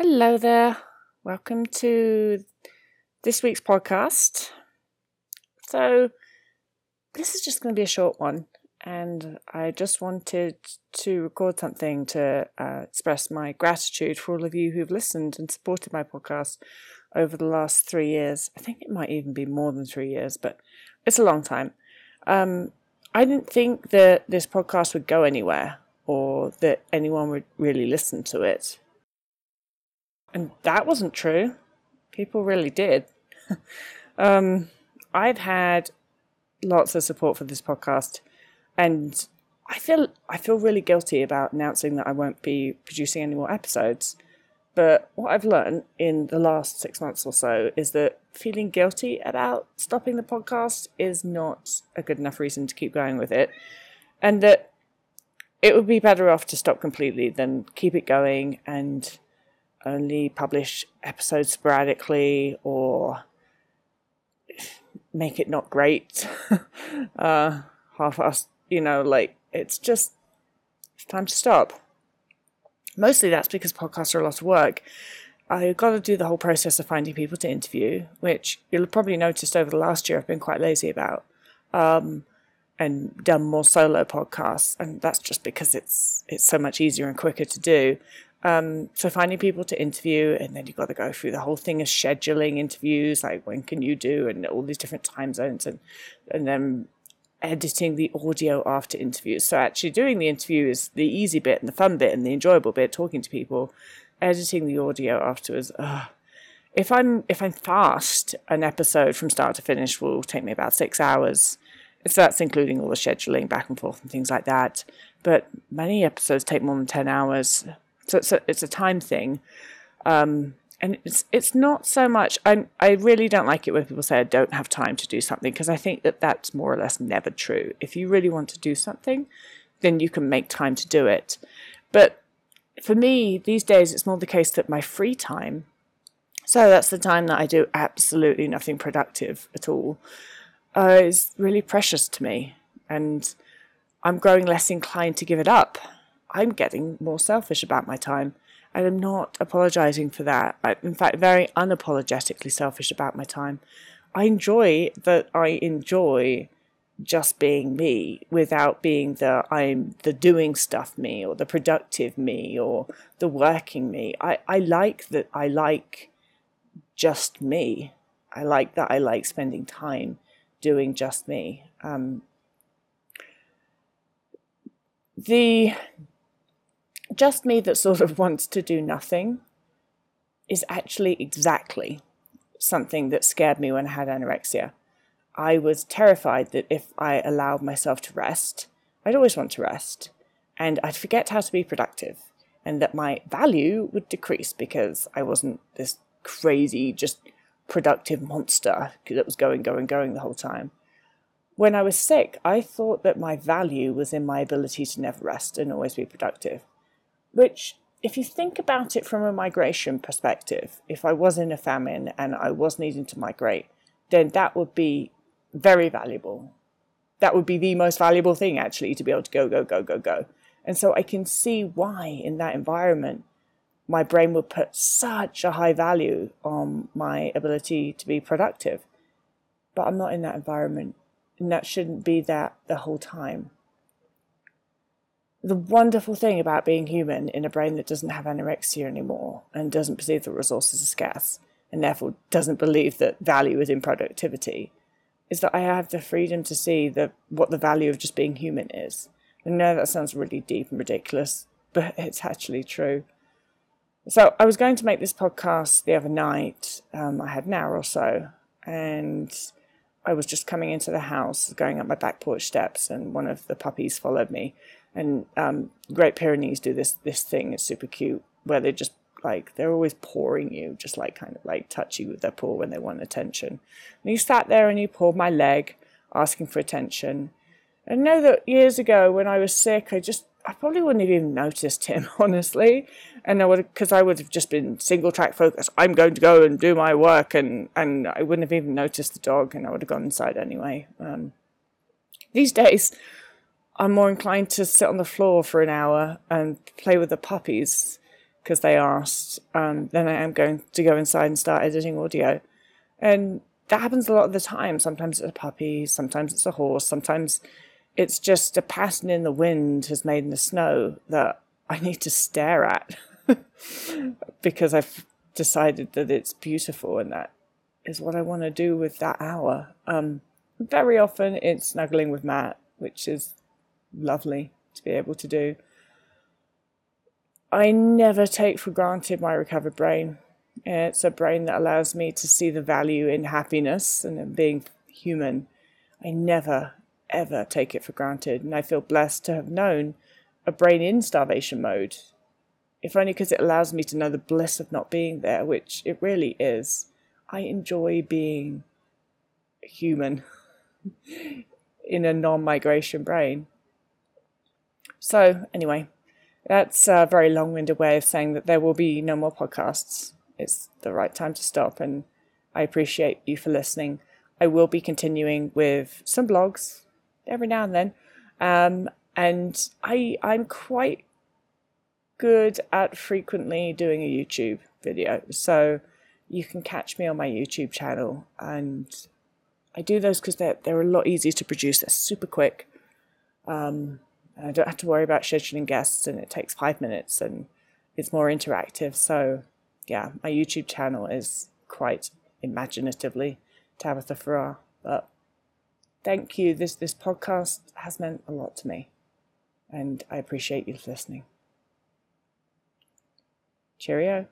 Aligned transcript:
Hello 0.00 0.38
there. 0.38 0.76
Welcome 1.24 1.66
to 1.82 2.44
this 3.24 3.42
week's 3.42 3.60
podcast. 3.60 4.50
So, 5.68 6.10
this 7.14 7.34
is 7.34 7.40
just 7.40 7.60
going 7.60 7.74
to 7.74 7.80
be 7.80 7.82
a 7.82 7.86
short 7.86 8.20
one, 8.20 8.46
and 8.84 9.40
I 9.52 9.72
just 9.72 10.00
wanted 10.00 10.54
to 10.98 11.22
record 11.22 11.58
something 11.58 12.06
to 12.14 12.48
uh, 12.58 12.82
express 12.84 13.28
my 13.28 13.50
gratitude 13.50 14.20
for 14.20 14.36
all 14.36 14.44
of 14.44 14.54
you 14.54 14.70
who've 14.70 14.92
listened 14.92 15.36
and 15.36 15.50
supported 15.50 15.92
my 15.92 16.04
podcast 16.04 16.58
over 17.16 17.36
the 17.36 17.46
last 17.46 17.90
three 17.90 18.10
years. 18.10 18.52
I 18.56 18.60
think 18.60 18.78
it 18.80 18.90
might 18.90 19.10
even 19.10 19.32
be 19.32 19.46
more 19.46 19.72
than 19.72 19.84
three 19.84 20.10
years, 20.10 20.36
but 20.36 20.60
it's 21.06 21.18
a 21.18 21.24
long 21.24 21.42
time. 21.42 21.72
Um, 22.24 22.70
I 23.16 23.24
didn't 23.24 23.50
think 23.50 23.90
that 23.90 24.26
this 24.28 24.46
podcast 24.46 24.94
would 24.94 25.08
go 25.08 25.24
anywhere 25.24 25.78
or 26.06 26.52
that 26.60 26.84
anyone 26.92 27.30
would 27.30 27.46
really 27.58 27.86
listen 27.86 28.22
to 28.22 28.42
it. 28.42 28.78
And 30.34 30.50
that 30.62 30.86
wasn't 30.86 31.14
true. 31.14 31.54
People 32.12 32.44
really 32.44 32.70
did. 32.70 33.04
um, 34.18 34.68
I've 35.14 35.38
had 35.38 35.90
lots 36.64 36.94
of 36.94 37.02
support 37.02 37.36
for 37.36 37.44
this 37.44 37.62
podcast, 37.62 38.20
and 38.76 39.26
I 39.68 39.78
feel 39.78 40.08
I 40.28 40.36
feel 40.36 40.58
really 40.58 40.80
guilty 40.80 41.22
about 41.22 41.52
announcing 41.52 41.96
that 41.96 42.06
I 42.06 42.12
won't 42.12 42.42
be 42.42 42.74
producing 42.84 43.22
any 43.22 43.34
more 43.34 43.50
episodes. 43.50 44.16
But 44.74 45.10
what 45.16 45.32
I've 45.32 45.44
learned 45.44 45.82
in 45.98 46.28
the 46.28 46.38
last 46.38 46.80
six 46.80 47.00
months 47.00 47.26
or 47.26 47.32
so 47.32 47.72
is 47.76 47.90
that 47.92 48.20
feeling 48.32 48.70
guilty 48.70 49.20
about 49.24 49.66
stopping 49.76 50.16
the 50.16 50.22
podcast 50.22 50.86
is 50.98 51.24
not 51.24 51.80
a 51.96 52.02
good 52.02 52.20
enough 52.20 52.38
reason 52.38 52.68
to 52.68 52.74
keep 52.74 52.94
going 52.94 53.18
with 53.18 53.32
it, 53.32 53.50
and 54.22 54.42
that 54.42 54.70
it 55.62 55.74
would 55.74 55.86
be 55.86 55.98
better 55.98 56.30
off 56.30 56.46
to 56.46 56.56
stop 56.56 56.80
completely 56.80 57.28
than 57.28 57.66
keep 57.74 57.94
it 57.94 58.06
going 58.06 58.60
and 58.66 59.18
only 59.84 60.28
publish 60.28 60.84
episodes 61.02 61.52
sporadically 61.52 62.58
or 62.62 63.24
make 65.12 65.38
it 65.40 65.48
not 65.48 65.70
great. 65.70 66.28
uh, 67.18 67.62
half-assed, 67.98 68.46
you 68.68 68.80
know, 68.80 69.02
like 69.02 69.36
it's 69.52 69.78
just 69.78 70.12
it's 70.94 71.04
time 71.04 71.26
to 71.26 71.34
stop. 71.34 71.80
Mostly 72.96 73.30
that's 73.30 73.48
because 73.48 73.72
podcasts 73.72 74.14
are 74.14 74.20
a 74.20 74.24
lot 74.24 74.40
of 74.40 74.46
work. 74.46 74.82
I've 75.50 75.76
got 75.76 75.90
to 75.90 76.00
do 76.00 76.16
the 76.16 76.26
whole 76.26 76.38
process 76.38 76.78
of 76.78 76.86
finding 76.86 77.14
people 77.14 77.36
to 77.38 77.48
interview, 77.48 78.04
which 78.20 78.60
you'll 78.70 78.86
probably 78.86 79.16
noticed 79.16 79.56
over 79.56 79.70
the 79.70 79.78
last 79.78 80.08
year 80.08 80.18
I've 80.18 80.26
been 80.26 80.40
quite 80.40 80.60
lazy 80.60 80.90
about, 80.90 81.24
um, 81.72 82.24
and 82.78 83.16
done 83.24 83.42
more 83.44 83.64
solo 83.64 84.04
podcasts, 84.04 84.76
and 84.78 85.00
that's 85.00 85.18
just 85.18 85.42
because 85.42 85.74
it's 85.74 86.24
it's 86.28 86.44
so 86.44 86.58
much 86.58 86.80
easier 86.80 87.08
and 87.08 87.16
quicker 87.16 87.44
to 87.44 87.60
do. 87.60 87.96
Um, 88.44 88.90
so 88.94 89.10
finding 89.10 89.38
people 89.38 89.64
to 89.64 89.80
interview, 89.80 90.36
and 90.40 90.54
then 90.54 90.66
you've 90.66 90.76
got 90.76 90.86
to 90.88 90.94
go 90.94 91.12
through 91.12 91.32
the 91.32 91.40
whole 91.40 91.56
thing 91.56 91.82
of 91.82 91.88
scheduling 91.88 92.58
interviews, 92.58 93.24
like 93.24 93.46
when 93.46 93.62
can 93.62 93.82
you 93.82 93.96
do, 93.96 94.28
and 94.28 94.46
all 94.46 94.62
these 94.62 94.78
different 94.78 95.04
time 95.04 95.34
zones, 95.34 95.66
and 95.66 95.80
and 96.30 96.46
then 96.46 96.86
editing 97.42 97.96
the 97.96 98.10
audio 98.14 98.62
after 98.66 98.98
interviews. 98.98 99.44
So 99.44 99.56
actually 99.56 99.90
doing 99.90 100.18
the 100.18 100.28
interview 100.28 100.68
is 100.68 100.88
the 100.94 101.06
easy 101.06 101.38
bit 101.38 101.60
and 101.60 101.68
the 101.68 101.72
fun 101.72 101.96
bit 101.96 102.12
and 102.12 102.26
the 102.26 102.32
enjoyable 102.32 102.72
bit, 102.72 102.92
talking 102.92 103.22
to 103.22 103.30
people. 103.30 103.72
Editing 104.20 104.66
the 104.66 104.78
audio 104.78 105.22
afterwards. 105.22 105.70
Ugh. 105.78 106.08
If 106.74 106.92
I'm 106.92 107.24
if 107.28 107.40
I'm 107.42 107.52
fast, 107.52 108.34
an 108.48 108.62
episode 108.64 109.16
from 109.16 109.30
start 109.30 109.56
to 109.56 109.62
finish 109.62 110.00
will 110.00 110.22
take 110.22 110.44
me 110.44 110.52
about 110.52 110.74
six 110.74 111.00
hours. 111.00 111.58
So 112.06 112.22
that's 112.22 112.40
including 112.40 112.80
all 112.80 112.88
the 112.88 112.94
scheduling 112.94 113.48
back 113.48 113.68
and 113.68 113.78
forth 113.78 114.00
and 114.02 114.10
things 114.10 114.30
like 114.30 114.44
that. 114.44 114.84
But 115.22 115.48
many 115.70 116.04
episodes 116.04 116.44
take 116.44 116.62
more 116.62 116.76
than 116.76 116.86
ten 116.86 117.08
hours 117.08 117.64
so 118.08 118.18
it's 118.18 118.32
a, 118.32 118.40
it's 118.48 118.62
a 118.62 118.68
time 118.68 119.00
thing. 119.00 119.40
Um, 120.04 120.54
and 120.80 120.96
it's 121.04 121.24
it's 121.32 121.54
not 121.54 121.86
so 121.86 122.08
much. 122.08 122.38
I 122.46 122.66
I 122.78 122.90
really 122.90 123.28
don't 123.28 123.46
like 123.46 123.66
it 123.66 123.72
when 123.72 123.84
people 123.84 124.02
say 124.02 124.20
I 124.20 124.24
don't 124.24 124.52
have 124.52 124.68
time 124.68 124.96
to 124.96 125.08
do 125.08 125.20
something 125.20 125.52
because 125.52 125.68
I 125.68 125.76
think 125.76 126.02
that 126.02 126.20
that's 126.20 126.54
more 126.54 126.72
or 126.72 126.76
less 126.76 127.00
never 127.00 127.30
true. 127.30 127.74
If 127.80 127.96
you 127.96 128.08
really 128.08 128.30
want 128.30 128.48
to 128.50 128.58
do 128.58 128.74
something, 128.74 129.26
then 129.80 130.00
you 130.00 130.08
can 130.08 130.28
make 130.28 130.48
time 130.48 130.74
to 130.76 130.86
do 130.86 131.06
it. 131.06 131.38
But 131.90 132.22
for 132.82 132.94
me 132.94 133.38
these 133.38 133.64
days, 133.64 133.92
it's 133.92 134.06
more 134.06 134.18
the 134.18 134.26
case 134.26 134.50
that 134.52 134.68
my 134.68 134.80
free 134.80 135.14
time. 135.14 135.66
So 136.46 136.68
that's 136.68 136.90
the 136.90 136.98
time 136.98 137.26
that 137.26 137.38
I 137.38 137.46
do 137.46 137.66
absolutely 137.74 138.48
nothing 138.48 138.78
productive 138.78 139.48
at 139.54 139.68
all. 139.68 139.98
Uh, 140.76 141.00
is 141.02 141.32
really 141.36 141.60
precious 141.60 142.08
to 142.08 142.22
me, 142.22 142.54
and 142.88 143.34
I'm 144.04 144.18
growing 144.18 144.46
less 144.46 144.70
inclined 144.70 145.16
to 145.16 145.24
give 145.24 145.40
it 145.40 145.48
up. 145.48 145.76
I'm 146.30 146.50
getting 146.50 146.96
more 147.00 147.18
selfish 147.18 147.62
about 147.62 147.86
my 147.86 147.96
time. 147.96 148.34
And 148.74 148.86
I'm 148.86 148.98
not 148.98 149.36
apologizing 149.40 150.10
for 150.10 150.22
that. 150.24 150.56
I'm, 150.62 150.76
in 150.82 150.94
fact, 150.94 151.16
very 151.16 151.48
unapologetically 151.56 152.52
selfish 152.52 152.90
about 152.90 153.16
my 153.16 153.24
time. 153.24 153.60
I 154.14 154.24
enjoy 154.24 154.90
that 155.04 155.28
I 155.34 155.58
enjoy 155.62 156.48
just 157.02 157.38
being 157.38 157.76
me 157.76 158.20
without 158.30 158.82
being 158.82 159.14
the 159.14 159.44
I'm 159.50 159.94
the 160.02 160.12
doing 160.12 160.54
stuff 160.54 160.98
me 160.98 161.24
or 161.24 161.34
the 161.34 161.46
productive 161.46 162.18
me 162.18 162.58
or 162.58 162.86
the 163.20 163.28
working 163.28 163.90
me. 163.90 164.14
I, 164.20 164.38
I 164.48 164.58
like 164.58 165.08
that 165.08 165.28
I 165.32 165.48
like 165.48 166.10
just 166.96 167.40
me. 167.40 167.92
I 168.32 168.42
like 168.42 168.74
that 168.74 168.90
I 168.90 168.98
like 168.98 169.24
spending 169.24 169.64
time 169.64 170.18
doing 170.60 170.94
just 170.94 171.28
me. 171.28 171.64
Um, 171.82 172.22
the 175.16 175.74
just 177.18 177.44
me 177.44 177.60
that 177.60 177.76
sort 177.76 178.00
of 178.00 178.18
wants 178.24 178.46
to 178.46 178.62
do 178.62 178.80
nothing 178.80 179.40
is 180.48 180.64
actually 180.68 181.16
exactly 181.20 182.00
something 182.58 183.10
that 183.10 183.24
scared 183.24 183.60
me 183.60 183.70
when 183.70 183.86
I 183.86 183.90
had 183.90 184.08
anorexia. 184.08 184.72
I 185.34 185.58
was 185.58 185.84
terrified 185.84 186.52
that 186.52 186.66
if 186.70 186.86
I 186.98 187.20
allowed 187.20 187.62
myself 187.62 188.00
to 188.02 188.14
rest, 188.14 188.66
I'd 189.04 189.14
always 189.14 189.36
want 189.36 189.52
to 189.52 189.62
rest, 189.62 190.10
and 190.56 190.80
I'd 190.82 190.96
forget 190.96 191.28
how 191.28 191.40
to 191.40 191.52
be 191.52 191.62
productive, 191.62 192.18
and 192.64 192.82
that 192.82 192.94
my 192.94 193.20
value 193.28 193.88
would 193.92 194.08
decrease 194.08 194.52
because 194.52 195.06
I 195.14 195.22
wasn't 195.22 195.60
this 195.76 195.98
crazy, 196.24 196.92
just 196.92 197.18
productive 197.68 198.22
monster 198.22 198.92
that 199.08 199.26
was 199.26 199.36
going, 199.36 199.62
going, 199.62 199.86
going 199.86 200.14
the 200.14 200.20
whole 200.20 200.34
time. 200.34 200.72
When 201.54 201.74
I 201.74 201.82
was 201.82 201.96
sick, 201.96 202.38
I 202.44 202.60
thought 202.60 203.02
that 203.02 203.18
my 203.18 203.36
value 203.36 203.92
was 203.92 204.12
in 204.12 204.26
my 204.26 204.40
ability 204.40 204.86
to 204.86 205.00
never 205.00 205.24
rest 205.24 205.58
and 205.58 205.72
always 205.72 205.94
be 205.94 206.04
productive 206.04 206.62
which 207.38 207.76
if 208.02 208.16
you 208.16 208.24
think 208.24 208.58
about 208.58 208.96
it 208.96 209.06
from 209.06 209.22
a 209.22 209.32
migration 209.32 210.00
perspective, 210.00 210.80
if 210.88 211.04
I 211.04 211.12
was 211.12 211.38
in 211.38 211.52
a 211.52 211.56
famine 211.56 212.12
and 212.18 212.34
I 212.34 212.50
was 212.50 212.80
needing 212.80 213.06
to 213.06 213.18
migrate, 213.18 213.66
then 214.10 214.30
that 214.30 214.56
would 214.56 214.74
be 214.74 215.12
very 215.54 215.88
valuable. 215.88 216.52
That 217.20 217.36
would 217.36 217.46
be 217.46 217.56
the 217.56 217.76
most 217.76 217.96
valuable 217.96 218.34
thing, 218.34 218.58
actually, 218.58 218.96
to 218.96 219.04
be 219.04 219.12
able 219.12 219.22
to 219.22 219.30
go, 219.30 219.48
go, 219.48 219.62
go, 219.62 219.84
go, 219.84 219.98
go. 220.00 220.26
And 220.64 220.76
so 220.76 220.92
I 220.96 221.02
can 221.02 221.24
see 221.26 221.62
why, 221.62 222.06
in 222.06 222.38
that 222.38 222.56
environment, 222.56 223.22
my 223.86 224.02
brain 224.02 224.32
would 224.32 224.50
put 224.50 224.74
such 224.74 225.44
a 225.44 225.52
high 225.52 225.72
value 225.72 226.30
on 226.44 226.88
my 226.92 227.30
ability 227.36 227.92
to 227.92 228.06
be 228.06 228.18
productive. 228.18 228.82
But 229.76 229.86
I'm 229.86 229.96
not 229.96 230.12
in 230.12 230.22
that 230.22 230.34
environment, 230.34 230.96
and 231.38 231.52
that 231.52 231.66
shouldn't 231.66 232.04
be 232.04 232.20
that 232.22 232.56
the 232.66 232.78
whole 232.78 232.98
time 232.98 233.50
the 235.48 235.54
wonderful 235.54 236.14
thing 236.14 236.38
about 236.38 236.64
being 236.64 236.86
human 236.86 237.28
in 237.30 237.44
a 237.44 237.50
brain 237.50 237.76
that 237.76 237.86
doesn't 237.86 238.10
have 238.10 238.26
anorexia 238.26 238.84
anymore 238.84 239.42
and 239.54 239.72
doesn't 239.72 239.96
perceive 239.96 240.24
that 240.24 240.30
resources 240.32 240.82
are 240.82 240.86
scarce 240.86 241.38
and 241.72 241.82
therefore 241.82 242.14
doesn't 242.30 242.58
believe 242.58 242.98
that 242.98 243.18
value 243.20 243.60
is 243.60 243.70
in 243.70 243.80
productivity 243.80 244.70
is 245.30 245.40
that 245.40 245.54
I 245.54 245.60
have 245.60 245.88
the 245.88 246.00
freedom 246.00 246.42
to 246.44 246.54
see 246.54 246.88
the 246.88 247.12
what 247.28 247.50
the 247.50 247.58
value 247.58 247.90
of 247.90 247.98
just 247.98 248.16
being 248.16 248.36
human 248.36 248.70
is. 248.70 249.08
I 249.46 249.50
know 249.50 249.74
that 249.74 249.88
sounds 249.88 250.14
really 250.14 250.40
deep 250.40 250.70
and 250.70 250.78
ridiculous, 250.78 251.46
but 251.72 251.94
it's 251.98 252.24
actually 252.24 252.64
true. 252.64 253.04
So 254.08 254.34
I 254.38 254.46
was 254.46 254.56
going 254.56 254.76
to 254.76 254.86
make 254.86 255.00
this 255.00 255.12
podcast 255.12 255.84
the 255.84 255.94
other 255.94 256.08
night. 256.08 256.80
Um, 256.94 257.20
I 257.20 257.28
had 257.28 257.46
an 257.46 257.54
hour 257.54 257.76
or 257.76 257.84
so, 257.84 258.28
and 258.64 259.34
I 260.06 260.14
was 260.14 260.24
just 260.24 260.46
coming 260.46 260.70
into 260.70 260.90
the 260.90 261.00
house, 261.00 261.52
going 261.52 261.78
up 261.78 261.86
my 261.86 261.94
back 261.94 262.20
porch 262.20 262.46
steps, 262.46 262.88
and 262.88 263.12
one 263.12 263.26
of 263.26 263.46
the 263.46 263.54
puppies 263.54 263.98
followed 263.98 264.30
me. 264.30 264.54
And 264.98 265.26
um, 265.36 265.70
Great 265.92 266.16
Pyrenees 266.16 266.58
do 266.58 266.74
this 266.74 266.92
this 267.04 267.22
thing. 267.22 267.52
It's 267.52 267.62
super 267.62 267.86
cute 267.86 268.22
where 268.42 268.58
they 268.58 268.72
just 268.72 268.92
like 269.22 269.54
they're 269.54 269.70
always 269.70 269.94
pawing 269.94 270.52
you, 270.52 270.76
just 270.76 270.98
like 270.98 271.14
kind 271.14 271.36
of 271.36 271.44
like 271.44 271.68
touch 271.68 272.00
you 272.00 272.08
with 272.08 272.20
their 272.20 272.32
paw 272.32 272.54
when 272.54 272.70
they 272.70 272.78
want 272.78 273.00
attention. 273.00 273.60
And 274.02 274.10
he 274.10 274.16
sat 274.16 274.48
there 274.48 274.68
and 274.68 274.76
he 274.76 274.88
pawed 274.88 275.14
my 275.14 275.30
leg, 275.30 275.76
asking 276.14 276.48
for 276.48 276.58
attention. 276.58 277.30
And 277.86 278.00
I 278.00 278.02
know 278.02 278.22
that 278.22 278.48
years 278.48 278.80
ago 278.80 279.12
when 279.12 279.28
I 279.28 279.38
was 279.38 279.54
sick, 279.54 279.92
I 279.92 280.00
just 280.00 280.24
I 280.44 280.54
probably 280.54 280.82
wouldn't 280.82 281.02
have 281.02 281.10
even 281.10 281.32
noticed 281.32 281.84
him, 281.84 282.08
honestly. 282.18 282.88
And 283.24 283.40
I 283.40 283.46
would, 283.46 283.58
because 283.58 283.92
I 283.92 284.02
would 284.02 284.18
have 284.18 284.30
just 284.30 284.50
been 284.50 284.80
single 284.80 285.12
track 285.12 285.34
focused. 285.34 285.70
I'm 285.78 285.92
going 285.92 286.14
to 286.14 286.20
go 286.20 286.42
and 286.42 286.58
do 286.58 286.74
my 286.74 286.92
work, 286.92 287.34
and 287.34 287.68
and 287.76 288.08
I 288.08 288.22
wouldn't 288.22 288.44
have 288.44 288.52
even 288.52 288.74
noticed 288.74 289.12
the 289.12 289.20
dog, 289.20 289.54
and 289.54 289.64
I 289.64 289.70
would 289.70 289.82
have 289.82 289.88
gone 289.88 290.02
inside 290.02 290.36
anyway. 290.36 290.88
Um, 290.98 291.34
these 292.32 292.50
days, 292.50 292.92
I'm 293.78 293.92
more 293.92 294.10
inclined 294.10 294.50
to 294.50 294.64
sit 294.64 294.88
on 294.88 294.96
the 294.96 295.04
floor 295.04 295.44
for 295.44 295.62
an 295.62 295.68
hour 295.68 296.18
and 296.28 296.58
play 296.76 296.98
with 296.98 297.10
the 297.10 297.16
puppies 297.16 297.98
because 298.42 298.60
they 298.60 298.76
asked, 298.76 299.38
um, 299.54 299.88
then 299.88 300.08
I 300.08 300.14
am 300.14 300.32
going 300.32 300.62
to 300.72 300.82
go 300.82 300.96
inside 300.96 301.26
and 301.26 301.38
start 301.38 301.62
editing 301.62 301.98
audio. 301.98 302.40
And 302.98 303.40
that 303.68 303.80
happens 303.80 304.08
a 304.08 304.12
lot 304.12 304.24
of 304.24 304.32
the 304.32 304.40
time. 304.40 304.80
Sometimes 304.80 305.20
it's 305.20 305.28
a 305.28 305.32
puppy, 305.32 305.86
sometimes 305.86 306.32
it's 306.32 306.46
a 306.46 306.52
horse, 306.52 306.86
sometimes 306.86 307.40
it's 307.96 308.18
just 308.18 308.56
a 308.56 308.62
pattern 308.62 309.10
in 309.10 309.22
the 309.22 309.32
wind 309.32 309.86
has 309.86 310.04
made 310.04 310.24
in 310.24 310.30
the 310.30 310.36
snow 310.36 310.96
that 311.08 311.40
I 311.68 311.78
need 311.80 312.00
to 312.02 312.10
stare 312.10 312.64
at 312.64 312.96
because 314.42 314.72
I've 314.72 315.04
decided 315.34 315.92
that 315.92 316.10
it's 316.10 316.32
beautiful 316.32 316.98
and 316.98 317.12
that 317.12 317.32
is 317.84 318.00
what 318.00 318.14
I 318.14 318.22
want 318.22 318.42
to 318.42 318.50
do 318.50 318.76
with 318.76 318.98
that 318.98 319.20
hour. 319.20 319.74
Um, 319.86 320.22
very 320.58 320.98
often 320.98 321.38
it's 321.42 321.66
snuggling 321.66 322.10
with 322.10 322.24
Matt, 322.24 322.58
which 322.78 323.06
is 323.06 323.34
lovely 323.96 324.50
to 324.74 324.82
be 324.82 324.90
able 324.90 325.14
to 325.14 325.28
do. 325.28 325.56
I 327.50 327.70
never 327.70 328.26
take 328.26 328.58
for 328.58 328.70
granted 328.70 329.20
my 329.20 329.32
recovered 329.32 329.76
brain. 329.76 330.18
It's 330.66 331.04
a 331.04 331.10
brain 331.10 331.46
that 331.46 331.58
allows 331.58 331.94
me 331.94 332.12
to 332.12 332.28
see 332.28 332.50
the 332.50 332.62
value 332.62 333.08
in 333.08 333.24
happiness 333.24 334.04
and 334.04 334.18
in 334.18 334.34
being 334.34 334.64
human. 334.86 335.46
I 336.04 336.10
never, 336.10 336.74
ever 337.10 337.46
take 337.48 337.74
it 337.74 337.84
for 337.84 337.92
granted, 337.92 338.42
and 338.42 338.54
I 338.54 338.62
feel 338.62 338.80
blessed 338.80 339.24
to 339.26 339.34
have 339.34 339.48
known 339.48 339.94
a 340.46 340.52
brain 340.52 340.82
in 340.82 341.02
starvation 341.02 341.60
mode, 341.62 341.96
if 342.82 342.96
only 342.96 343.12
because 343.12 343.32
it 343.32 343.40
allows 343.40 343.72
me 343.72 343.82
to 343.84 343.96
know 343.96 344.08
the 344.08 344.18
bliss 344.18 344.60
of 344.60 344.70
not 344.70 344.90
being 344.90 345.20
there, 345.20 345.44
which 345.44 345.82
it 345.84 345.98
really 346.00 346.36
is. 346.38 346.86
I 347.30 347.40
enjoy 347.40 348.02
being 348.02 348.64
human 349.62 350.22
in 351.84 352.04
a 352.04 352.12
non 352.12 352.42
migration 352.44 353.02
brain. 353.04 353.46
So, 355.00 355.46
anyway, 355.54 355.88
that's 356.46 356.88
a 356.88 357.06
very 357.10 357.30
long 357.30 357.52
winded 357.52 357.78
way 357.78 357.96
of 357.96 358.04
saying 358.04 358.32
that 358.34 358.46
there 358.46 358.60
will 358.60 358.74
be 358.74 359.00
no 359.00 359.16
more 359.16 359.32
podcasts. 359.32 360.12
It's 360.38 360.68
the 360.82 360.92
right 360.92 361.14
time 361.14 361.34
to 361.34 361.42
stop, 361.42 361.80
and 361.80 362.04
I 362.54 362.62
appreciate 362.62 363.20
you 363.26 363.36
for 363.36 363.50
listening. 363.50 364.00
I 364.40 364.46
will 364.46 364.66
be 364.66 364.80
continuing 364.80 365.50
with 365.54 366.02
some 366.04 366.26
blogs 366.26 366.82
every 367.26 367.46
now 367.46 367.64
and 367.64 367.74
then. 367.74 367.94
Um, 368.40 368.88
and 369.16 369.68
I, 369.82 370.16
I'm 370.22 370.44
quite 370.44 371.04
good 372.18 372.60
at 372.72 372.96
frequently 372.96 373.72
doing 373.72 374.02
a 374.02 374.08
YouTube 374.08 374.58
video. 374.82 375.22
So 375.30 375.80
you 376.28 376.44
can 376.44 376.62
catch 376.62 376.98
me 376.98 377.06
on 377.06 377.16
my 377.16 377.28
YouTube 377.28 377.72
channel. 377.72 378.26
And 378.38 378.86
I 379.76 379.82
do 379.82 379.98
those 380.00 380.20
because 380.20 380.36
they're, 380.36 380.58
they're 380.62 380.80
a 380.80 380.86
lot 380.86 381.06
easier 381.06 381.32
to 381.32 381.44
produce. 381.44 381.80
They're 381.80 381.88
super 381.88 382.26
quick. 382.26 382.68
Um, 383.46 384.00
I 384.42 384.52
don't 384.52 384.68
have 384.68 384.76
to 384.78 384.86
worry 384.86 385.04
about 385.04 385.22
scheduling 385.22 385.66
guests, 385.66 386.06
and 386.06 386.18
it 386.18 386.30
takes 386.30 386.54
five 386.54 386.80
minutes 386.80 387.20
and 387.20 387.46
it's 387.96 388.12
more 388.12 388.28
interactive. 388.28 388.94
So, 388.94 389.42
yeah, 389.86 390.12
my 390.22 390.30
YouTube 390.30 390.66
channel 390.66 391.06
is 391.06 391.48
quite 391.66 392.10
imaginatively 392.42 393.38
Tabitha 393.78 394.14
Farrar. 394.14 394.58
But 394.82 395.08
thank 396.04 396.38
you. 396.38 396.54
This 396.54 396.74
this 396.74 396.94
podcast 396.94 397.60
has 397.74 397.98
meant 397.98 398.22
a 398.28 398.32
lot 398.32 398.56
to 398.58 398.68
me, 398.68 398.88
and 399.70 400.04
I 400.10 400.16
appreciate 400.16 400.68
you 400.68 400.78
listening. 400.86 401.24
Cheerio. 403.78 404.26